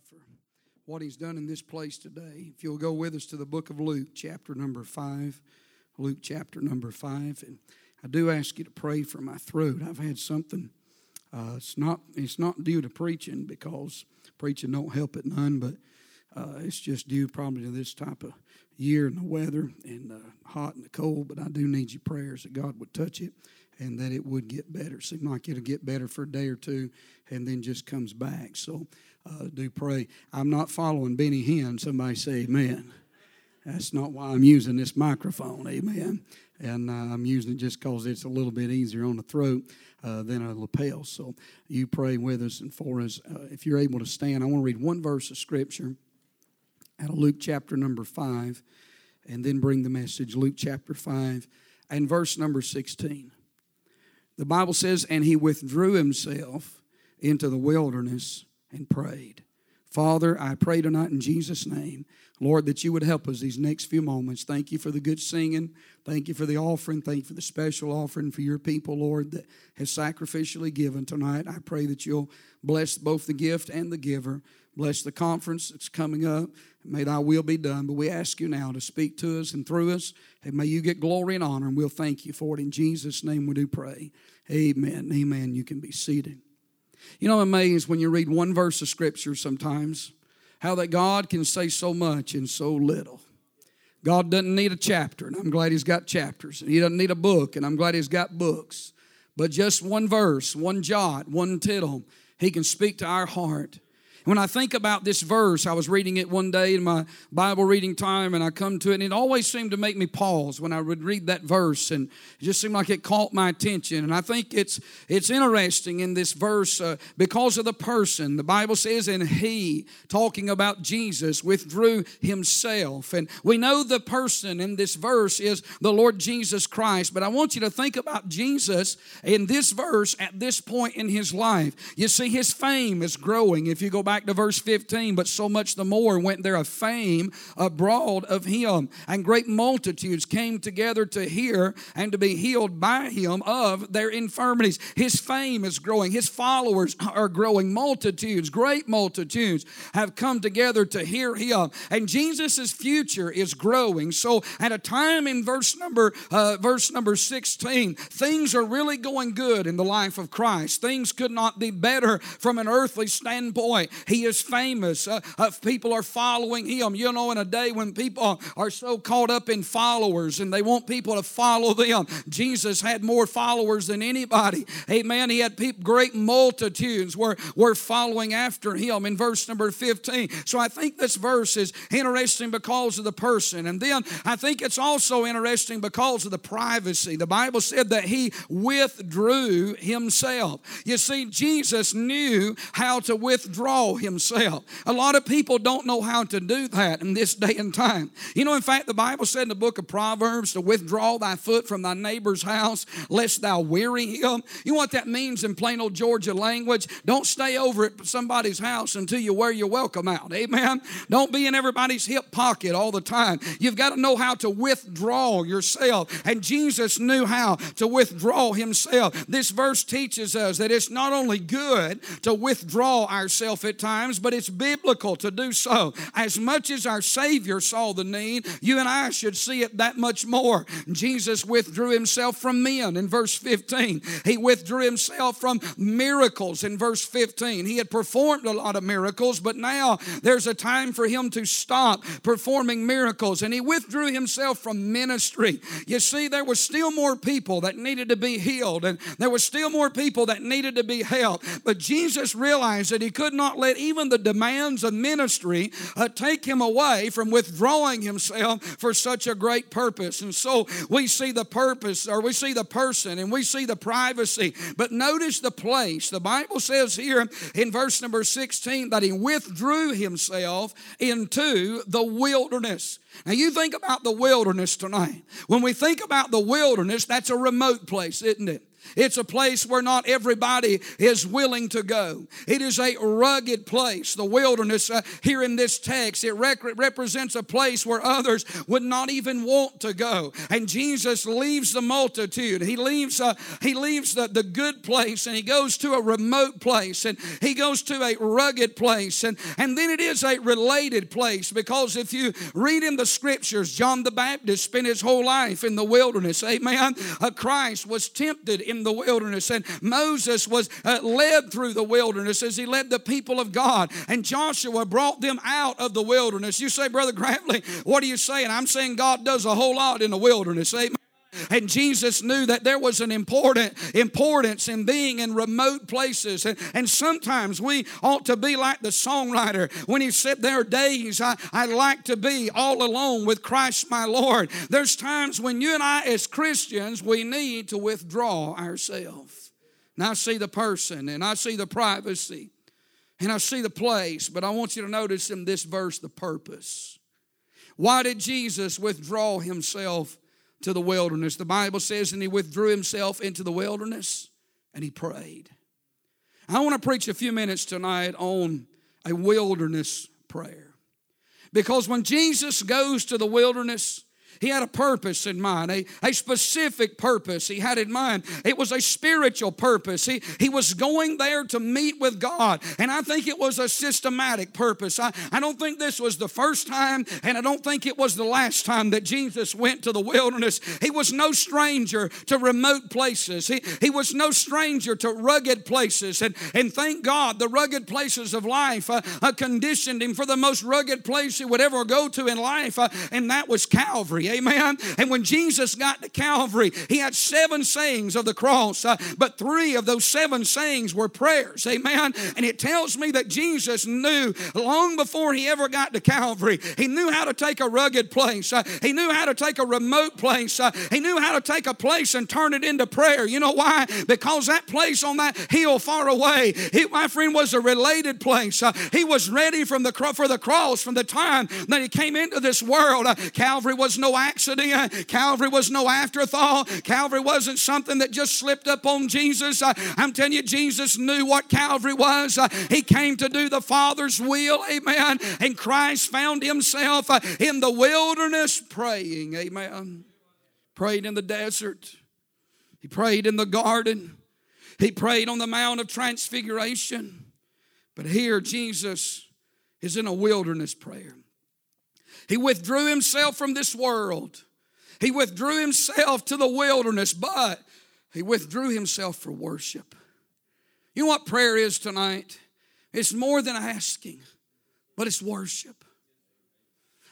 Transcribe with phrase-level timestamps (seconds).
[0.00, 2.52] God for what He's done in this place today.
[2.54, 5.40] If you'll go with us to the book of Luke, chapter number five.
[5.98, 7.42] Luke, chapter number five.
[7.46, 7.58] And
[8.02, 9.82] I do ask you to pray for my throat.
[9.86, 10.70] I've had something.
[11.32, 12.00] Uh, it's not.
[12.14, 14.04] It's not due to preaching because
[14.38, 15.58] preaching don't help it none.
[15.58, 15.74] But
[16.34, 18.32] uh, it's just due probably to this type of
[18.76, 21.28] year and the weather and the hot and the cold.
[21.28, 23.32] But I do need your prayers that God would touch it
[23.78, 25.00] and that it would get better.
[25.00, 26.90] Seems like it'll get better for a day or two
[27.30, 28.56] and then just comes back.
[28.56, 28.86] So
[29.26, 30.08] uh, do pray.
[30.32, 31.78] I'm not following Benny Hinn.
[31.78, 32.92] Somebody say amen.
[33.64, 36.22] That's not why I'm using this microphone, amen.
[36.58, 39.62] And uh, I'm using it just because it's a little bit easier on the throat
[40.02, 41.04] uh, than a lapel.
[41.04, 41.34] So
[41.68, 43.20] you pray with us and for us.
[43.28, 45.94] Uh, if you're able to stand, I want to read one verse of Scripture
[47.02, 48.62] out of Luke chapter number 5
[49.28, 50.34] and then bring the message.
[50.34, 51.46] Luke chapter 5
[51.90, 53.30] and verse number 16.
[54.36, 56.80] The Bible says, And he withdrew himself
[57.18, 59.44] into the wilderness and prayed.
[59.90, 62.06] Father, I pray tonight in Jesus' name,
[62.38, 64.44] Lord, that you would help us these next few moments.
[64.44, 65.70] Thank you for the good singing.
[66.04, 67.02] Thank you for the offering.
[67.02, 69.46] Thank you for the special offering for your people, Lord, that
[69.76, 71.46] has sacrificially given tonight.
[71.48, 72.30] I pray that you'll
[72.62, 74.42] bless both the gift and the giver.
[74.76, 76.50] Bless the conference that's coming up.
[76.84, 77.88] May thy will be done.
[77.88, 80.14] But we ask you now to speak to us and through us.
[80.44, 81.66] And may you get glory and honor.
[81.66, 82.62] And we'll thank you for it.
[82.62, 84.12] In Jesus' name we do pray.
[84.48, 85.10] Amen.
[85.12, 85.52] Amen.
[85.52, 86.40] You can be seated.
[87.18, 90.12] You know, I'm amazed when you read one verse of Scripture sometimes,
[90.60, 93.20] how that God can say so much in so little.
[94.04, 96.62] God doesn't need a chapter, and I'm glad He's got chapters.
[96.62, 98.92] And He doesn't need a book, and I'm glad He's got books.
[99.36, 102.04] But just one verse, one jot, one tittle,
[102.38, 103.78] He can speak to our heart.
[104.24, 107.64] When I think about this verse, I was reading it one day in my Bible
[107.64, 110.60] reading time, and I come to it, and it always seemed to make me pause
[110.60, 114.04] when I would read that verse, and it just seemed like it caught my attention.
[114.04, 118.36] And I think it's it's interesting in this verse uh, because of the person.
[118.36, 124.60] The Bible says, "And he," talking about Jesus, withdrew himself, and we know the person
[124.60, 127.14] in this verse is the Lord Jesus Christ.
[127.14, 131.08] But I want you to think about Jesus in this verse at this point in
[131.08, 131.74] his life.
[131.96, 133.66] You see, his fame is growing.
[133.66, 136.56] If you go back back to verse 15, but so much the more went there
[136.56, 142.34] a fame abroad of him, and great multitudes came together to hear and to be
[142.34, 144.80] healed by him of their infirmities.
[144.96, 147.72] His fame is growing, his followers are growing.
[147.72, 154.10] Multitudes, great multitudes, have come together to hear him, and Jesus' future is growing.
[154.10, 159.34] So, at a time in verse number uh, verse number 16, things are really going
[159.34, 160.80] good in the life of Christ.
[160.80, 163.92] Things could not be better from an earthly standpoint.
[164.06, 165.06] He is famous.
[165.06, 166.94] Uh, uh, people are following him.
[166.94, 170.62] You know, in a day when people are so caught up in followers and they
[170.62, 174.66] want people to follow them, Jesus had more followers than anybody.
[174.90, 175.30] Amen.
[175.30, 180.30] He had great multitudes were, were following after him in verse number 15.
[180.44, 183.66] So I think this verse is interesting because of the person.
[183.66, 187.16] And then I think it's also interesting because of the privacy.
[187.16, 190.60] The Bible said that he withdrew himself.
[190.84, 194.64] You see, Jesus knew how to withdraw himself.
[194.86, 198.10] A lot of people don't know how to do that in this day and time.
[198.34, 201.36] You know, in fact, the Bible said in the book of Proverbs to withdraw thy
[201.36, 204.42] foot from thy neighbor's house, lest thou weary him.
[204.64, 206.86] You know what that means in plain old Georgia language?
[207.04, 210.32] Don't stay over at somebody's house until you wear your welcome out.
[210.32, 210.80] Amen.
[211.08, 213.40] Don't be in everybody's hip pocket all the time.
[213.58, 216.22] You've got to know how to withdraw yourself.
[216.24, 219.26] And Jesus knew how to withdraw himself.
[219.26, 224.34] This verse teaches us that it's not only good to withdraw ourselves at times, but
[224.34, 225.94] it's biblical to do so.
[226.14, 229.96] As much as our Savior saw the need, you and I should see it that
[229.96, 230.66] much more.
[230.92, 234.02] Jesus withdrew himself from men in verse 15.
[234.24, 237.66] He withdrew himself from miracles in verse 15.
[237.66, 241.44] He had performed a lot of miracles, but now there's a time for him to
[241.44, 243.42] stop performing miracles.
[243.42, 245.60] And he withdrew himself from ministry.
[245.86, 249.44] You see, there was still more people that needed to be healed, and there was
[249.44, 251.64] still more people that needed to be helped.
[251.64, 256.44] But Jesus realized that he could not let even the demands of ministry uh, take
[256.44, 260.20] him away from withdrawing himself for such a great purpose.
[260.20, 263.76] And so we see the purpose, or we see the person, and we see the
[263.76, 264.54] privacy.
[264.76, 266.10] But notice the place.
[266.10, 272.98] The Bible says here in verse number 16 that he withdrew himself into the wilderness.
[273.26, 275.22] Now, you think about the wilderness tonight.
[275.46, 278.62] When we think about the wilderness, that's a remote place, isn't it?
[278.96, 282.26] It's a place where not everybody is willing to go.
[282.46, 284.14] It is a rugged place.
[284.14, 288.82] The wilderness uh, here in this text, it rec- represents a place where others would
[288.82, 290.32] not even want to go.
[290.50, 292.62] And Jesus leaves the multitude.
[292.62, 296.60] He leaves, uh, he leaves the, the good place and he goes to a remote
[296.60, 299.24] place and he goes to a rugged place.
[299.24, 303.72] And, and then it is a related place because if you read in the scriptures,
[303.72, 306.42] John the Baptist spent his whole life in the wilderness.
[306.42, 306.94] Amen.
[307.20, 312.42] Uh, Christ was tempted in the wilderness, and Moses was uh, led through the wilderness
[312.42, 316.60] as he led the people of God, and Joshua brought them out of the wilderness.
[316.60, 318.50] You say, Brother Gravley, what are you saying?
[318.50, 320.72] I'm saying God does a whole lot in the wilderness.
[320.74, 320.99] Amen.
[321.48, 326.44] And Jesus knew that there was an important importance in being in remote places.
[326.44, 330.64] And, and sometimes we ought to be like the songwriter when he said, There are
[330.64, 334.50] days I, I like to be all alone with Christ my Lord.
[334.70, 339.52] There's times when you and I, as Christians, we need to withdraw ourselves.
[339.96, 342.50] And I see the person and I see the privacy
[343.20, 346.08] and I see the place, but I want you to notice in this verse the
[346.08, 346.98] purpose.
[347.76, 350.16] Why did Jesus withdraw himself
[350.62, 351.36] to the wilderness.
[351.36, 354.28] The Bible says, and he withdrew himself into the wilderness
[354.74, 355.50] and he prayed.
[356.48, 358.66] I want to preach a few minutes tonight on
[359.06, 360.74] a wilderness prayer.
[361.52, 364.04] Because when Jesus goes to the wilderness,
[364.40, 368.24] he had a purpose in mind, a, a specific purpose he had in mind.
[368.44, 370.06] It was a spiritual purpose.
[370.06, 372.62] He, he was going there to meet with God.
[372.78, 374.98] And I think it was a systematic purpose.
[374.98, 378.16] I, I don't think this was the first time, and I don't think it was
[378.16, 380.60] the last time that Jesus went to the wilderness.
[380.80, 386.22] He was no stranger to remote places, he, he was no stranger to rugged places.
[386.22, 390.36] And, and thank God, the rugged places of life uh, uh, conditioned him for the
[390.36, 394.19] most rugged place he would ever go to in life, uh, and that was Calvary.
[394.28, 394.78] Amen.
[394.98, 399.38] And when Jesus got to Calvary, he had seven sayings of the cross, uh, but
[399.38, 401.66] three of those seven sayings were prayers.
[401.66, 402.12] Amen.
[402.36, 406.86] And it tells me that Jesus knew long before he ever got to Calvary, he
[406.86, 410.16] knew how to take a rugged place, uh, he knew how to take a remote
[410.16, 413.26] place, uh, he knew how to take a place and turn it into prayer.
[413.26, 413.86] You know why?
[414.06, 418.62] Because that place on that hill far away, he, my friend, was a related place.
[418.62, 422.16] Uh, he was ready from the for the cross from the time that he came
[422.16, 423.06] into this world.
[423.06, 425.08] Uh, Calvary was no accident.
[425.08, 426.68] Calvary was no afterthought.
[426.84, 429.62] Calvary wasn't something that just slipped up on Jesus.
[429.62, 432.38] Uh, I'm telling you, Jesus knew what Calvary was.
[432.38, 434.64] Uh, he came to do the Father's will.
[434.70, 435.18] Amen.
[435.40, 439.34] And Christ found himself uh, in the wilderness praying.
[439.34, 440.04] Amen.
[440.74, 441.94] Prayed in the desert.
[442.80, 444.16] He prayed in the garden.
[444.78, 447.26] He prayed on the Mount of Transfiguration.
[447.94, 449.28] But here, Jesus
[449.82, 451.14] is in a wilderness prayer.
[452.30, 454.44] He withdrew himself from this world.
[455.00, 457.60] He withdrew himself to the wilderness, but
[458.14, 459.96] he withdrew himself for worship.
[460.94, 462.38] You know what prayer is tonight?
[462.92, 464.20] It's more than asking,
[464.96, 465.84] but it's worship.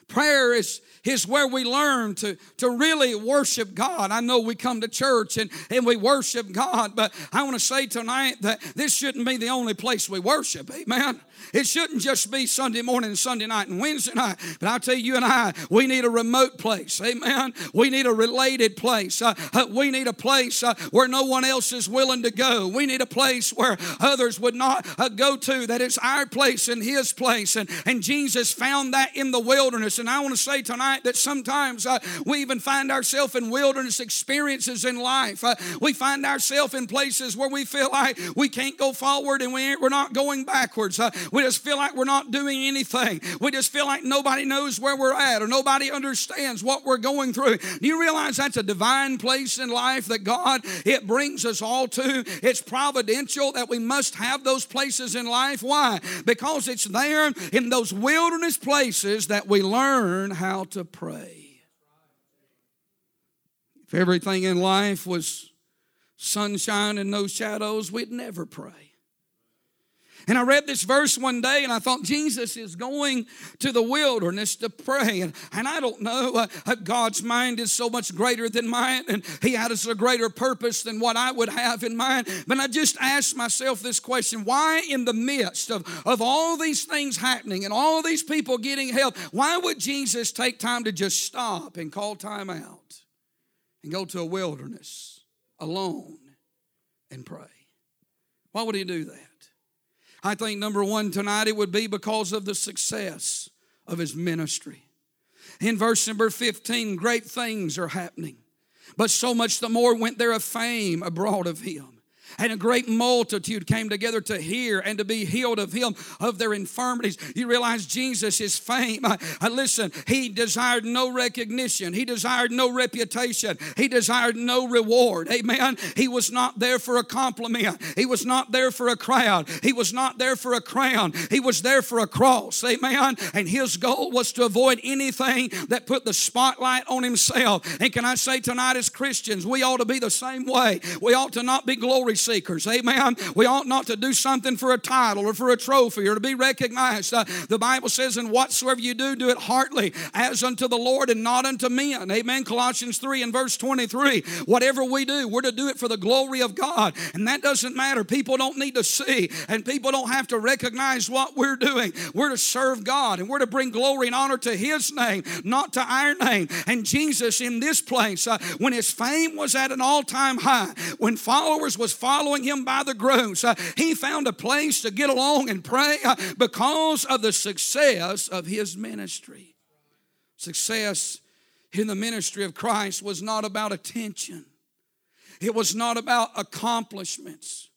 [0.09, 4.11] Prayer is, is where we learn to, to really worship God.
[4.11, 7.61] I know we come to church and, and we worship God, but I want to
[7.61, 10.71] say tonight that this shouldn't be the only place we worship.
[10.71, 11.21] Amen.
[11.53, 14.37] It shouldn't just be Sunday morning Sunday night and Wednesday night.
[14.61, 17.01] But I'll tell you, you and I, we need a remote place.
[17.01, 17.55] Amen.
[17.73, 19.23] We need a related place.
[19.23, 22.69] Uh, uh, we need a place uh, where no one else is willing to go.
[22.69, 26.69] We need a place where others would not uh, go to, that it's our place
[26.69, 27.57] and His place.
[27.57, 29.98] And, and Jesus found that in the wilderness.
[29.99, 34.01] And I want to say tonight that sometimes uh, we even find ourselves in wilderness
[34.01, 35.45] experiences in life.
[35.45, 39.53] Uh, we find ourselves in places where we feel like we can't go forward and
[39.53, 41.01] we we're not going backwards.
[41.33, 43.21] We just feel like we're not doing anything.
[43.41, 47.33] We just feel like nobody knows where we're at or nobody understands what we're going
[47.33, 47.59] through.
[47.59, 51.89] Do you realize that's a divine place in life that God it brings us all
[51.89, 52.25] to?
[52.43, 55.63] It's providential that we must have those places in life.
[55.63, 56.01] Why?
[56.25, 59.88] Because it's there in those wilderness places that we learn
[60.33, 61.61] how to pray.
[63.87, 65.53] If everything in life was
[66.17, 68.88] sunshine and no shadows, we'd never pray.
[70.29, 73.27] And I read this verse one day and I thought, Jesus is going
[73.61, 75.23] to the wilderness to pray.
[75.23, 79.05] And, and I don't know, uh, uh, God's mind is so much greater than mine
[79.09, 82.29] and He has a greater purpose than what I would have in mind.
[82.47, 86.85] But I just asked myself this question why, in the midst of, of all these
[86.85, 91.25] things happening and all these people getting help, why would Jesus take time to just
[91.25, 93.01] stop and call time out
[93.83, 95.21] and go to a wilderness
[95.59, 96.19] alone
[97.11, 97.47] and pray?
[98.53, 99.29] Why would He do that?
[100.23, 103.49] I think number one tonight it would be because of the success
[103.87, 104.85] of his ministry.
[105.61, 108.37] In verse number 15, great things are happening.
[108.97, 111.98] But so much the more went there a fame abroad of him
[112.39, 116.39] and a great multitude came together to hear and to be healed of him of
[116.39, 117.17] their infirmities.
[117.35, 119.05] You realize Jesus, his fame.
[119.05, 125.29] Uh, uh, listen, he desired no recognition, he desired no reputation, he desired no reward.
[125.31, 125.77] Amen.
[125.97, 129.73] He was not there for a compliment, he was not there for a crowd, he
[129.73, 132.63] was not there for a crown, he was there for a cross.
[132.65, 133.17] Amen.
[133.35, 137.81] And his goal was to avoid anything that put the spotlight on himself.
[137.81, 140.81] And can I say tonight, as Christians, we ought to be the same way.
[141.01, 142.67] We ought to not be glory seekers.
[142.67, 143.17] Amen.
[143.35, 146.21] We ought not to do something for a title or for a trophy or to
[146.21, 147.15] be recognized.
[147.15, 151.11] Uh, the Bible says, And whatsoever you do, do it heartily as unto the Lord
[151.11, 152.11] and not unto men.
[152.11, 152.45] Amen.
[152.45, 154.23] Colossians 3 and verse 23.
[154.47, 156.95] Whatever we do, we're to do it for the glory of God.
[157.15, 158.05] And that doesn't matter.
[158.05, 161.93] People don't need to see, and people don't have to recognize what we're doing.
[162.15, 165.73] We're to serve God and we're to bring glory and honor to His name, not
[165.75, 166.49] to our name.
[166.67, 170.73] And Jesus in this place, uh, when His fame was at an all time high,
[170.99, 173.45] when followers was following following him by the groves.
[173.45, 178.29] Uh, he found a place to get along and pray uh, because of the success
[178.29, 179.55] of his ministry.
[180.39, 181.21] Success
[181.71, 184.47] in the ministry of Christ was not about attention,
[185.39, 187.69] it was not about accomplishments,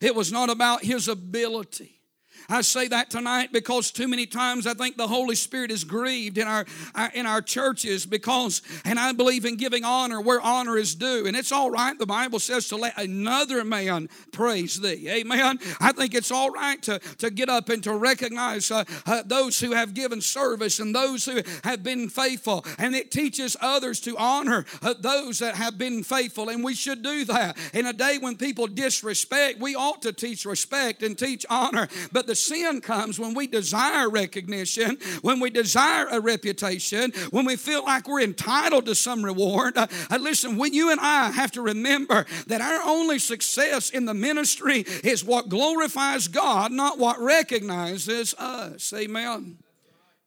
[0.00, 2.00] it was not about his ability.
[2.48, 6.38] I say that tonight because too many times I think the Holy Spirit is grieved
[6.38, 6.66] in our,
[7.14, 11.26] in our churches because, and I believe in giving honor where honor is due.
[11.26, 11.98] And it's all right.
[11.98, 15.08] The Bible says to let another man praise thee.
[15.08, 15.58] Amen.
[15.80, 19.60] I think it's all right to, to get up and to recognize uh, uh, those
[19.60, 22.64] who have given service and those who have been faithful.
[22.78, 26.48] And it teaches others to honor uh, those that have been faithful.
[26.48, 27.56] And we should do that.
[27.72, 31.88] In a day when people disrespect, we ought to teach respect and teach honor.
[32.12, 37.44] But the the sin comes when we desire recognition, when we desire a reputation, when
[37.44, 39.78] we feel like we're entitled to some reward.
[39.78, 39.86] Uh,
[40.18, 44.80] listen, when you and I have to remember that our only success in the ministry
[45.04, 48.92] is what glorifies God, not what recognizes us.
[48.92, 49.58] Amen.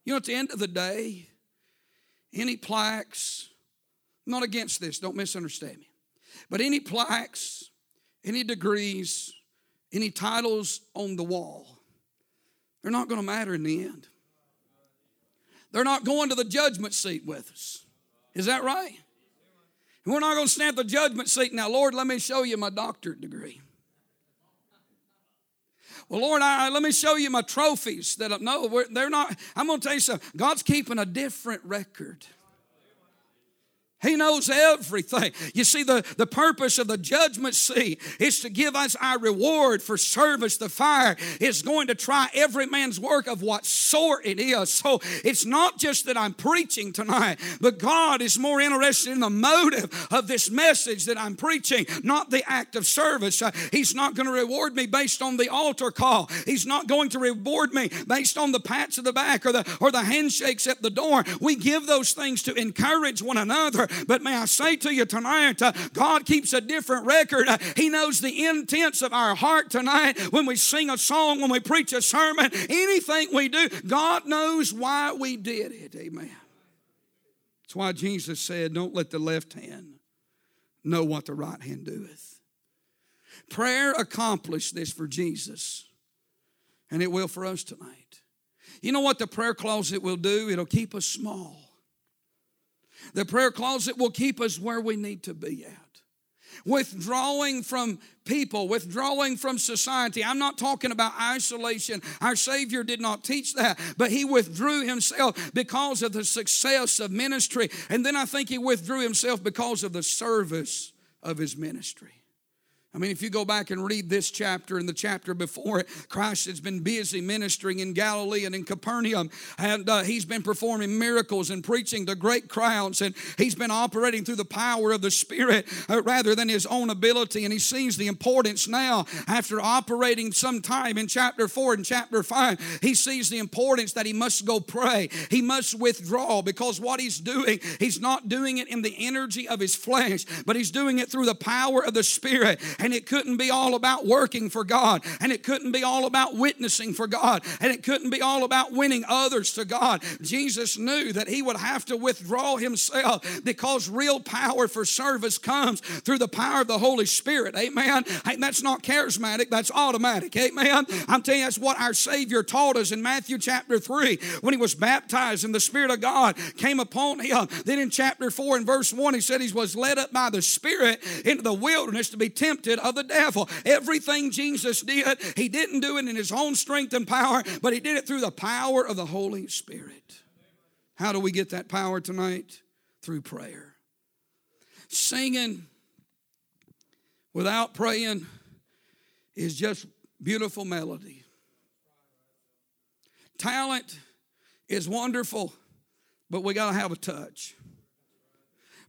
[0.06, 1.28] You know, at the end of the day,
[2.34, 3.50] any plaques,
[4.26, 5.90] I'm not against this, don't misunderstand me,
[6.50, 7.70] but any plaques,
[8.24, 9.34] any degrees,
[9.92, 11.67] any titles on the wall
[12.82, 14.08] they're not going to matter in the end.
[15.72, 17.86] They're not going to the judgment seat with us.
[18.34, 18.98] Is that right?
[20.06, 22.56] we're not going to stand at the judgment seat now, Lord, let me show you
[22.56, 23.62] my doctorate degree.
[26.08, 29.36] Well, Lord, I, let me show you my trophies that I, no, they're not.
[29.56, 30.30] I'm going to tell you something.
[30.38, 32.26] God's keeping a different record.
[34.02, 35.32] He knows everything.
[35.56, 39.82] You see, the, the purpose of the judgment seat is to give us our reward
[39.82, 40.58] for service.
[40.58, 44.70] The fire is going to try every man's work of what sort it is.
[44.72, 49.32] So it's not just that I'm preaching tonight, but God is more interested in the
[49.32, 53.42] motive of this message that I'm preaching, not the act of service.
[53.42, 56.30] Uh, he's not going to reward me based on the altar call.
[56.46, 59.78] He's not going to reward me based on the pats of the back or the
[59.82, 61.24] or the handshakes at the door.
[61.42, 63.87] We give those things to encourage one another.
[64.08, 67.48] But may I say to you tonight, uh, God keeps a different record.
[67.48, 71.52] Uh, he knows the intents of our heart tonight when we sing a song, when
[71.52, 73.70] we preach a sermon, anything we do.
[73.88, 75.96] God knows why we did it.
[75.96, 76.32] Amen.
[77.64, 79.96] That's why Jesus said, Don't let the left hand
[80.84, 82.40] know what the right hand doeth.
[83.50, 85.86] Prayer accomplished this for Jesus,
[86.90, 88.22] and it will for us tonight.
[88.82, 90.50] You know what the prayer closet will do?
[90.50, 91.67] It'll keep us small.
[93.14, 95.74] The prayer closet will keep us where we need to be at.
[96.66, 100.24] Withdrawing from people, withdrawing from society.
[100.24, 102.02] I'm not talking about isolation.
[102.20, 107.12] Our Savior did not teach that, but He withdrew Himself because of the success of
[107.12, 107.70] ministry.
[107.90, 112.17] And then I think He withdrew Himself because of the service of His ministry.
[112.96, 115.88] I mean, if you go back and read this chapter and the chapter before it,
[116.08, 119.30] Christ has been busy ministering in Galilee and in Capernaum,
[119.60, 124.24] and uh, he's been performing miracles and preaching to great crowds, and he's been operating
[124.24, 127.44] through the power of the Spirit uh, rather than his own ability.
[127.44, 132.24] And he sees the importance now, after operating some time in chapter 4 and chapter
[132.24, 135.10] 5, he sees the importance that he must go pray.
[135.30, 139.60] He must withdraw because what he's doing, he's not doing it in the energy of
[139.60, 142.62] his flesh, but he's doing it through the power of the Spirit.
[142.80, 146.36] And it couldn't be all about working for God, and it couldn't be all about
[146.36, 150.04] witnessing for God, and it couldn't be all about winning others to God.
[150.22, 155.80] Jesus knew that he would have to withdraw himself because real power for service comes
[155.80, 157.56] through the power of the Holy Spirit.
[157.56, 158.04] Amen.
[158.40, 160.36] That's not charismatic, that's automatic.
[160.36, 160.86] Amen.
[161.08, 164.60] I'm telling you, that's what our Savior taught us in Matthew chapter 3 when he
[164.60, 167.48] was baptized and the Spirit of God came upon him.
[167.66, 170.42] Then in chapter 4 and verse 1, he said he was led up by the
[170.42, 173.50] Spirit into the wilderness to be tempted of the devil.
[173.66, 177.80] Everything Jesus did, he didn't do it in his own strength and power, but he
[177.80, 180.22] did it through the power of the Holy Spirit.
[180.96, 182.62] How do we get that power tonight?
[183.02, 183.76] Through prayer.
[184.90, 185.68] Singing
[187.34, 188.26] without praying
[189.36, 189.86] is just
[190.22, 191.24] beautiful melody.
[193.38, 194.00] Talent
[194.68, 195.54] is wonderful,
[196.30, 197.56] but we got to have a touch.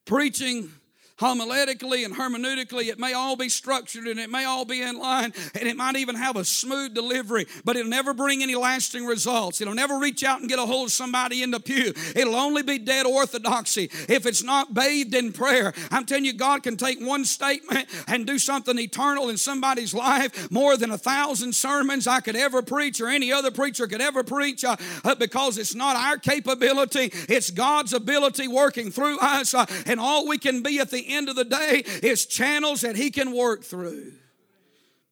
[0.04, 0.72] Preaching
[1.18, 2.88] homiletically and hermeneutically.
[2.88, 5.96] It may all be structured and it may all be in line and it might
[5.96, 9.60] even have a smooth delivery, but it'll never bring any lasting results.
[9.60, 11.92] It'll never reach out and get a hold of somebody in the pew.
[12.14, 15.72] It'll only be dead orthodoxy if it's not bathed in prayer.
[15.90, 20.50] I'm telling you, God can take one statement and do something eternal in somebody's life
[20.50, 24.22] more than a thousand sermons I could ever preach or any other preacher could ever
[24.22, 29.54] preach uh, uh because it's not our capability, it's God's ability working through us.
[29.54, 32.96] Uh, and all we can be at the end of the day is channels that
[32.96, 34.12] He can work through.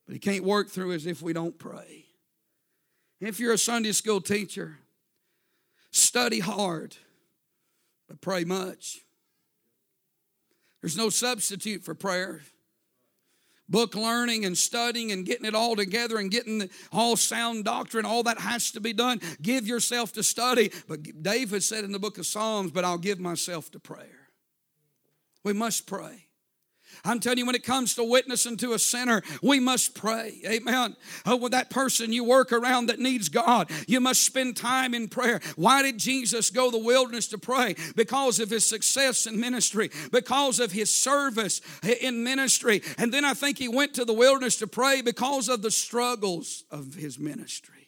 [0.07, 2.05] But He can't work through as if we don't pray.
[3.21, 4.79] If you're a Sunday school teacher,
[5.91, 6.97] study hard,
[8.09, 9.01] but pray much.
[10.81, 12.43] There's no substitute for prayer.
[13.69, 18.23] Book learning and studying and getting it all together and getting all sound doctrine, all
[18.23, 19.21] that has to be done.
[19.43, 20.71] Give yourself to study.
[20.87, 24.26] But David said in the book of Psalms, but I'll give myself to prayer.
[25.47, 26.25] We must pray.
[27.05, 30.41] I'm telling you, when it comes to witnessing to a sinner, we must pray.
[30.45, 30.97] Amen.
[31.25, 35.07] Oh, with that person you work around that needs God, you must spend time in
[35.07, 35.41] prayer.
[35.55, 37.77] Why did Jesus go the wilderness to pray?
[37.95, 41.61] Because of his success in ministry, because of his service
[42.01, 42.83] in ministry.
[42.99, 46.65] And then I think he went to the wilderness to pray because of the struggles
[46.73, 47.87] of his ministry.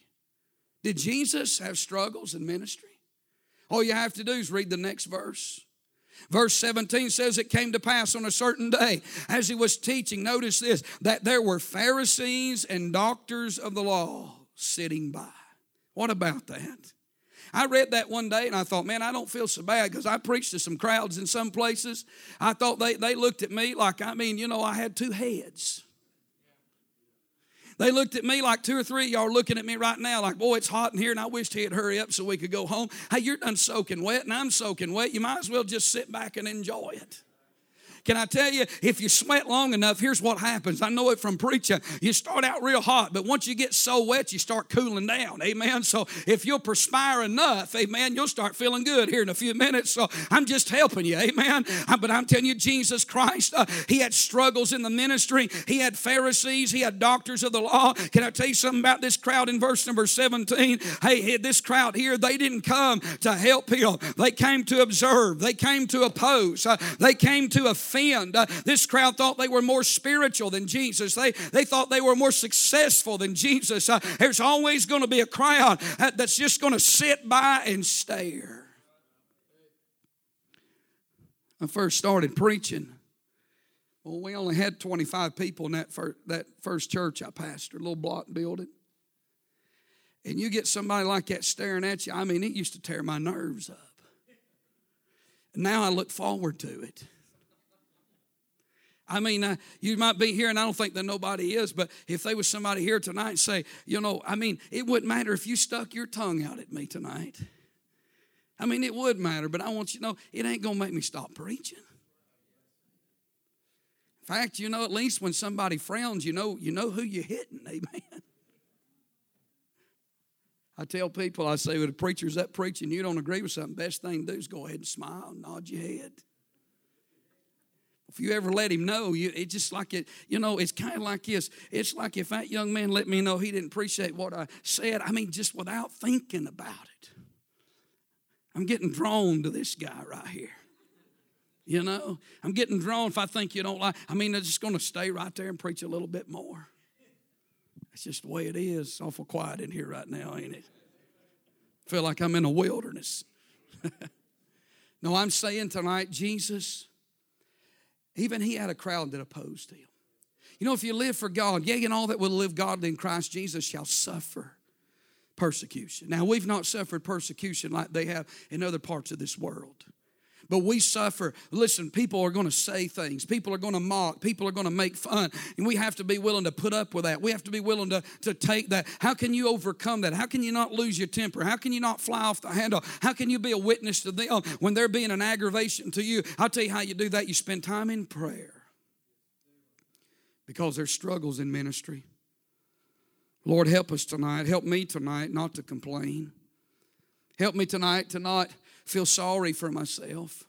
[0.84, 3.00] Did Jesus have struggles in ministry?
[3.68, 5.64] All you have to do is read the next verse.
[6.30, 10.22] Verse 17 says, It came to pass on a certain day as he was teaching,
[10.22, 15.28] notice this, that there were Pharisees and doctors of the law sitting by.
[15.94, 16.92] What about that?
[17.52, 20.06] I read that one day and I thought, man, I don't feel so bad because
[20.06, 22.04] I preached to some crowds in some places.
[22.40, 25.12] I thought they, they looked at me like, I mean, you know, I had two
[25.12, 25.84] heads.
[27.78, 30.20] They looked at me like two or three y'all are looking at me right now,
[30.20, 32.50] like, boy, it's hot in here, and I wished he'd hurry up so we could
[32.50, 32.88] go home.
[33.10, 35.14] Hey, you're done soaking wet, and I'm soaking wet.
[35.14, 37.22] You might as well just sit back and enjoy it.
[38.04, 40.82] Can I tell you, if you sweat long enough, here's what happens.
[40.82, 41.80] I know it from preaching.
[42.00, 45.42] You start out real hot, but once you get so wet, you start cooling down.
[45.42, 45.82] Amen.
[45.82, 49.90] So if you'll perspire enough, amen, you'll start feeling good here in a few minutes.
[49.90, 51.18] So I'm just helping you.
[51.18, 51.64] Amen.
[52.00, 55.48] But I'm telling you, Jesus Christ, uh, he had struggles in the ministry.
[55.66, 57.92] He had Pharisees, he had doctors of the law.
[57.94, 60.78] Can I tell you something about this crowd in verse number 17?
[61.02, 63.98] Hey, this crowd here, they didn't come to help him.
[64.16, 65.40] They came to observe.
[65.40, 66.66] They came to oppose.
[66.66, 68.36] Uh, they came to offend offend.
[68.36, 71.14] Uh, this crowd thought they were more spiritual than Jesus.
[71.14, 73.88] They, they thought they were more successful than Jesus.
[73.88, 77.84] Uh, there's always going to be a crowd that's just going to sit by and
[77.84, 78.66] stare.
[81.60, 82.94] I first started preaching.
[84.04, 87.78] Well, we only had 25 people in that first, that first church I pastored, a
[87.78, 88.68] little block building.
[90.24, 93.02] And you get somebody like that staring at you, I mean, it used to tear
[93.02, 93.78] my nerves up.
[95.54, 97.02] Now I look forward to it.
[99.08, 101.90] I mean, uh, you might be here, and I don't think that nobody is, but
[102.06, 105.46] if there was somebody here tonight say, you know, I mean, it wouldn't matter if
[105.46, 107.38] you stuck your tongue out at me tonight.
[108.60, 110.80] I mean, it would matter, but I want you to know it ain't going to
[110.80, 111.78] make me stop preaching.
[114.22, 117.24] In fact, you know, at least when somebody frowns, you know, you know who you're
[117.24, 117.60] hitting.
[117.66, 118.22] Amen.
[120.76, 123.74] I tell people, I say, when a preacher's up preaching, you don't agree with something,
[123.74, 126.12] best thing to do is go ahead and smile and nod your head.
[128.08, 130.96] If you ever let him know, you, it's just like it, you know, it's kind
[130.96, 131.50] of like this.
[131.70, 135.02] It's like if that young man let me know he didn't appreciate what I said,
[135.02, 137.10] I mean, just without thinking about it.
[138.54, 140.50] I'm getting drawn to this guy right here.
[141.66, 144.62] You know, I'm getting drawn if I think you don't like, I mean, I'm just
[144.62, 146.66] going to stay right there and preach a little bit more.
[147.92, 148.88] It's just the way it is.
[148.88, 150.64] It's awful quiet in here right now, ain't it?
[151.88, 153.24] feel like I'm in a wilderness.
[155.02, 156.86] no, I'm saying tonight, Jesus
[158.20, 159.88] even he had a crowd that opposed him.
[160.58, 162.96] You know, if you live for God, yea, and all that will live godly in
[162.96, 164.52] Christ Jesus shall suffer
[165.36, 166.08] persecution.
[166.08, 169.84] Now, we've not suffered persecution like they have in other parts of this world.
[170.50, 171.34] But we suffer.
[171.50, 173.26] Listen, people are going to say things.
[173.26, 174.20] People are going to mock.
[174.20, 175.30] People are going to make fun.
[175.58, 177.20] And we have to be willing to put up with that.
[177.20, 178.86] We have to be willing to, to take that.
[178.98, 180.14] How can you overcome that?
[180.14, 181.44] How can you not lose your temper?
[181.44, 182.82] How can you not fly off the handle?
[183.02, 186.22] How can you be a witness to them when they're being an aggravation to you?
[186.38, 187.28] I'll tell you how you do that.
[187.28, 188.54] You spend time in prayer
[190.46, 192.04] because there's struggles in ministry.
[193.44, 194.46] Lord, help us tonight.
[194.46, 196.32] Help me tonight not to complain.
[197.38, 198.48] Help me tonight to not
[198.88, 200.44] feel sorry for myself.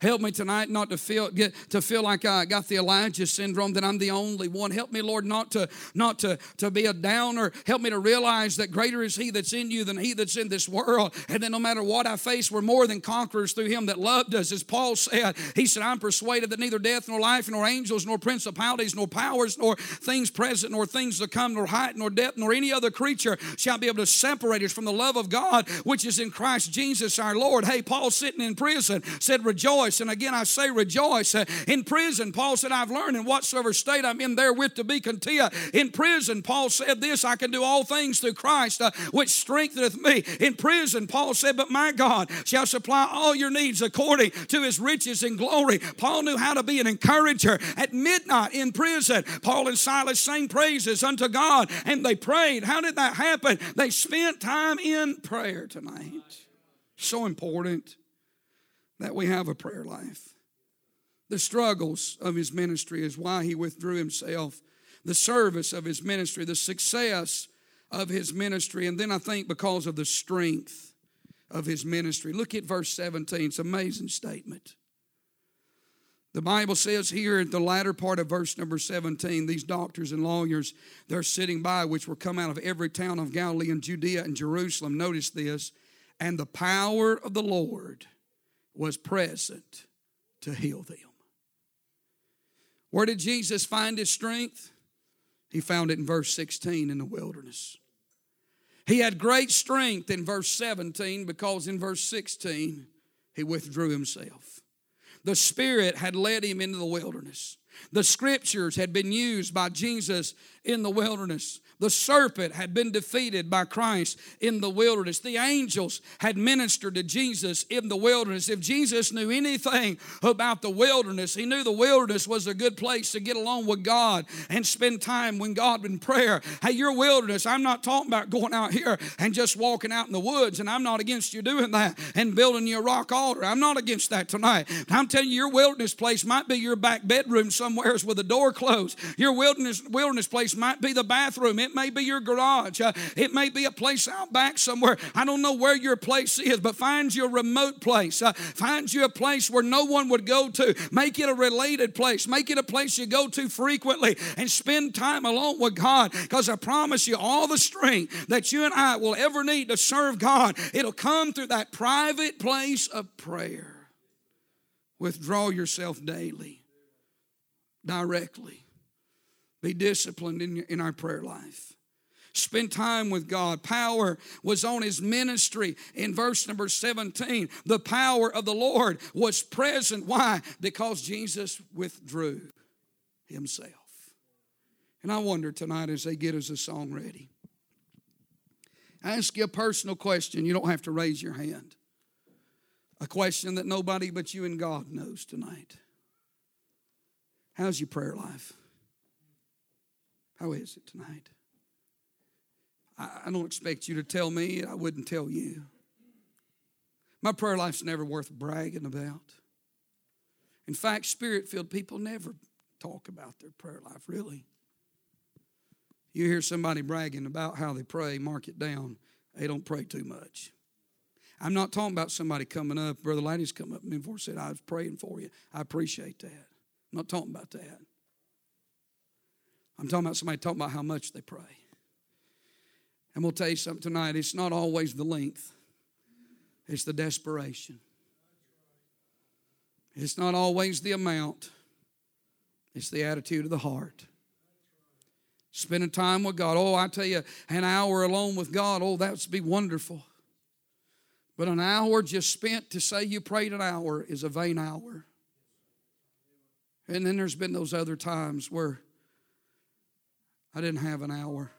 [0.00, 3.72] Help me tonight not to feel get to feel like I got the Elijah syndrome
[3.74, 4.70] that I'm the only one.
[4.70, 7.52] Help me, Lord, not to not to to be a downer.
[7.66, 10.48] Help me to realize that greater is He that's in you than He that's in
[10.48, 11.14] this world.
[11.28, 14.34] And that no matter what I face, we're more than conquerors through Him that loved
[14.34, 14.52] us.
[14.52, 18.18] As Paul said, he said, "I'm persuaded that neither death nor life nor angels nor
[18.18, 22.52] principalities nor powers nor things present nor things to come nor height nor depth nor
[22.52, 26.04] any other creature shall be able to separate us from the love of God which
[26.04, 30.00] is in Christ Jesus our Lord." Hey, Paul sitting in prison said, "Rejoice." Rejoice.
[30.00, 31.34] And again, I say rejoice.
[31.34, 35.00] Uh, in prison, Paul said, I've learned in whatsoever state I'm in therewith to be
[35.00, 35.52] content.
[35.74, 40.00] In prison, Paul said this I can do all things through Christ, uh, which strengtheneth
[40.00, 40.24] me.
[40.40, 44.80] In prison, Paul said, But my God shall supply all your needs according to his
[44.80, 45.78] riches and glory.
[45.78, 47.58] Paul knew how to be an encourager.
[47.76, 52.64] At midnight in prison, Paul and Silas sang praises unto God and they prayed.
[52.64, 53.58] How did that happen?
[53.74, 56.12] They spent time in prayer tonight.
[56.96, 57.96] So important
[58.98, 60.34] that we have a prayer life.
[61.28, 64.60] The struggles of his ministry is why he withdrew himself.
[65.04, 67.48] The service of his ministry, the success
[67.90, 70.94] of his ministry, and then I think because of the strength
[71.50, 72.32] of his ministry.
[72.32, 73.46] Look at verse 17.
[73.46, 74.74] It's an amazing statement.
[76.32, 80.22] The Bible says here at the latter part of verse number 17, these doctors and
[80.22, 80.74] lawyers,
[81.08, 84.36] they're sitting by, which were come out of every town of Galilee and Judea and
[84.36, 84.98] Jerusalem.
[84.98, 85.72] Notice this.
[86.20, 88.06] And the power of the Lord
[88.78, 89.86] was present
[90.42, 90.98] to heal them.
[92.90, 94.70] Where did Jesus find his strength?
[95.50, 97.76] He found it in verse 16 in the wilderness.
[98.86, 102.86] He had great strength in verse 17 because in verse 16
[103.34, 104.60] he withdrew himself.
[105.24, 107.58] The Spirit had led him into the wilderness.
[107.92, 110.34] The scriptures had been used by Jesus
[110.66, 111.60] in the wilderness.
[111.78, 115.18] The serpent had been defeated by Christ in the wilderness.
[115.18, 118.48] The angels had ministered to Jesus in the wilderness.
[118.48, 123.12] If Jesus knew anything about the wilderness, he knew the wilderness was a good place
[123.12, 126.40] to get along with God and spend time with God in prayer.
[126.62, 130.12] Hey, your wilderness, I'm not talking about going out here and just walking out in
[130.12, 133.44] the woods, and I'm not against you doing that and building your rock altar.
[133.44, 134.70] I'm not against that tonight.
[134.90, 138.54] I'm telling you, your wilderness place might be your back bedroom somewheres with the door
[138.54, 138.98] closed.
[139.18, 141.58] Your wilderness wilderness place might be the bathroom.
[141.58, 142.80] It may be your garage.
[142.80, 144.96] Uh, it may be a place out back somewhere.
[145.14, 148.22] I don't know where your place is, but find you a remote place.
[148.22, 150.74] Uh, find you a place where no one would go to.
[150.90, 152.26] Make it a related place.
[152.26, 156.12] Make it a place you go to frequently and spend time alone with God.
[156.12, 159.76] Because I promise you, all the strength that you and I will ever need to
[159.76, 163.88] serve God, it'll come through that private place of prayer.
[164.98, 166.62] Withdraw yourself daily,
[167.84, 168.65] directly.
[169.66, 171.72] Be disciplined in, in our prayer life
[172.34, 173.64] spend time with God.
[173.64, 177.48] Power was on his ministry in verse number 17.
[177.64, 180.06] The power of the Lord was present.
[180.06, 180.40] Why?
[180.60, 182.42] Because Jesus withdrew
[183.24, 183.72] himself.
[185.02, 187.28] And I wonder tonight as they get us a song ready.
[189.02, 190.46] Ask you a personal question.
[190.46, 191.74] You don't have to raise your hand.
[193.00, 195.78] A question that nobody but you and God knows tonight.
[197.54, 198.52] How's your prayer life?
[200.36, 201.28] How is it tonight?
[202.98, 205.66] I don't expect you to tell me, I wouldn't tell you.
[207.22, 209.34] My prayer life's never worth bragging about.
[210.66, 212.34] In fact, spirit filled people never
[212.80, 214.46] talk about their prayer life, really.
[216.14, 218.96] You hear somebody bragging about how they pray, mark it down.
[219.34, 220.52] They don't pray too much.
[221.38, 223.02] I'm not talking about somebody coming up.
[223.02, 225.28] Brother Laddie's come up and said, I was praying for you.
[225.52, 226.28] I appreciate that.
[226.28, 227.80] I'm not talking about that.
[229.78, 231.40] I'm talking about somebody talking about how much they pray.
[233.14, 235.52] And we'll tell you something tonight it's not always the length,
[236.66, 237.80] it's the desperation.
[239.98, 241.50] It's not always the amount,
[242.74, 244.04] it's the attitude of the heart.
[245.52, 246.58] Spending time with God.
[246.58, 250.02] Oh, I tell you, an hour alone with God, oh, that would be wonderful.
[251.38, 255.06] But an hour just spent to say you prayed an hour is a vain hour.
[256.88, 258.80] And then there's been those other times where
[260.56, 261.52] I didn't have an hour.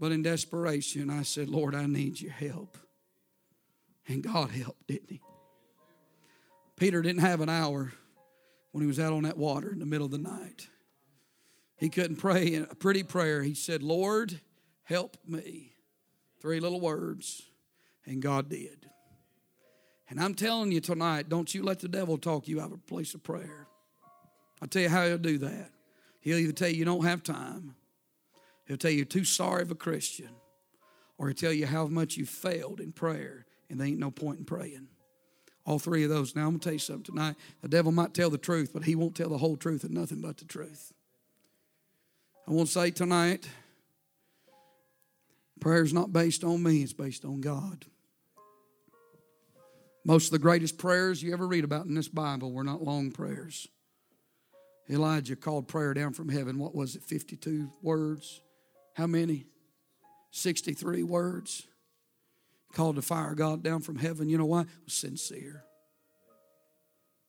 [0.00, 2.78] But in desperation, I said, Lord, I need your help.
[4.08, 5.20] And God helped, didn't he?
[6.76, 7.92] Peter didn't have an hour
[8.72, 10.68] when he was out on that water in the middle of the night.
[11.76, 13.42] He couldn't pray a pretty prayer.
[13.42, 14.40] He said, Lord,
[14.84, 15.74] help me.
[16.40, 17.42] Three little words,
[18.06, 18.88] and God did.
[20.08, 22.78] And I'm telling you tonight, don't you let the devil talk you out of a
[22.78, 23.66] place of prayer.
[24.62, 25.72] I'll tell you how he'll do that.
[26.26, 27.76] He'll either tell you you don't have time,
[28.66, 30.30] he'll tell you you're too sorry of a Christian,
[31.18, 34.40] or he'll tell you how much you failed in prayer and there ain't no point
[34.40, 34.88] in praying.
[35.64, 36.34] All three of those.
[36.34, 37.36] Now, I'm going to tell you something tonight.
[37.62, 40.20] The devil might tell the truth, but he won't tell the whole truth and nothing
[40.20, 40.92] but the truth.
[42.48, 43.48] I want to say tonight
[45.60, 47.84] prayer is not based on me, it's based on God.
[50.04, 53.12] Most of the greatest prayers you ever read about in this Bible were not long
[53.12, 53.68] prayers.
[54.88, 56.58] Elijah called prayer down from heaven.
[56.58, 58.40] What was it, 52 words?
[58.94, 59.46] How many?
[60.30, 61.66] 63 words.
[62.72, 64.28] Called the fire God down from heaven.
[64.28, 64.62] You know why?
[64.62, 65.64] It was sincere,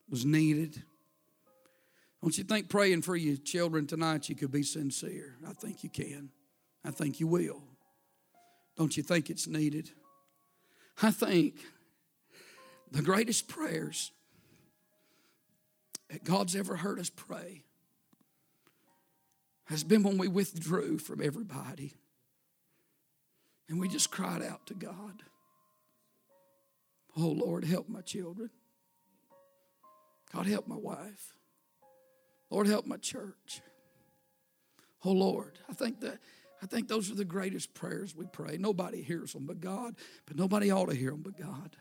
[0.08, 0.84] it was needed.
[2.22, 5.36] Don't you think praying for your children tonight you could be sincere?
[5.48, 6.30] I think you can.
[6.84, 7.62] I think you will.
[8.76, 9.92] Don't you think it's needed?
[11.02, 11.60] I think
[12.92, 14.12] the greatest prayers
[16.10, 17.64] that God's ever heard us pray
[19.66, 21.94] has been when we withdrew from everybody
[23.70, 25.24] and we just cried out to God.
[27.18, 28.50] Oh Lord, help my children.
[30.34, 31.34] God, help my wife.
[32.50, 33.62] Lord, help my church.
[35.04, 36.20] Oh Lord, I think that
[36.62, 38.58] I think those are the greatest prayers we pray.
[38.58, 41.76] Nobody hears them but God, but nobody ought to hear them but God.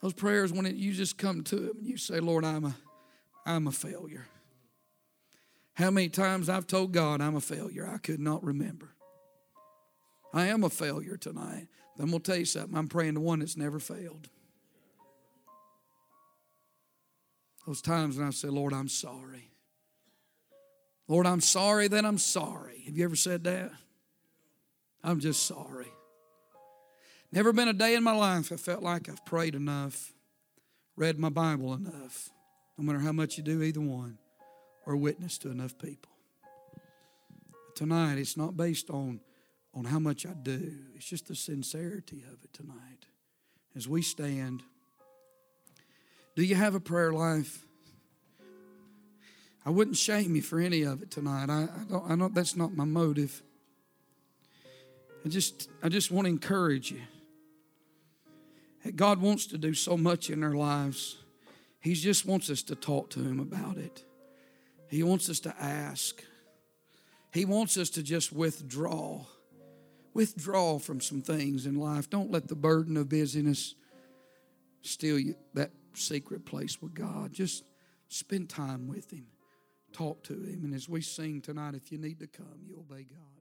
[0.00, 2.76] Those prayers when it, you just come to Him and you say, Lord, I'm a,
[3.44, 4.26] I'm a failure.
[5.74, 8.94] How many times I've told God I'm a failure, I could not remember.
[10.32, 11.68] I am a failure tonight.
[11.98, 12.76] I'm going to tell you something.
[12.76, 14.28] I'm praying to one that's never failed.
[17.66, 19.50] Those times when I say, Lord, I'm sorry.
[21.08, 22.82] Lord, I'm sorry that I'm sorry.
[22.86, 23.70] Have you ever said that?
[25.02, 25.88] I'm just sorry.
[27.32, 30.12] Never been a day in my life I felt like I've prayed enough,
[30.96, 32.28] read my Bible enough,
[32.76, 34.18] no matter how much you do either one,
[34.84, 36.10] or witness to enough people.
[37.52, 39.20] But tonight, it's not based on,
[39.72, 43.06] on how much I do, it's just the sincerity of it tonight.
[43.76, 44.64] As we stand,
[46.34, 47.64] do you have a prayer life?
[49.64, 51.48] I wouldn't shame you for any of it tonight.
[51.48, 52.10] I, I don't.
[52.10, 53.42] I know that's not my motive.
[55.24, 57.00] I just, I just want to encourage you.
[58.96, 61.18] God wants to do so much in our lives.
[61.80, 64.04] He just wants us to talk to Him about it.
[64.88, 66.22] He wants us to ask.
[67.32, 69.24] He wants us to just withdraw.
[70.14, 72.10] Withdraw from some things in life.
[72.10, 73.74] Don't let the burden of busyness
[74.82, 77.32] steal you that secret place with God.
[77.32, 77.64] Just
[78.08, 79.26] spend time with Him.
[79.92, 80.62] Talk to Him.
[80.64, 83.39] And as we sing tonight, if you need to come, you obey God.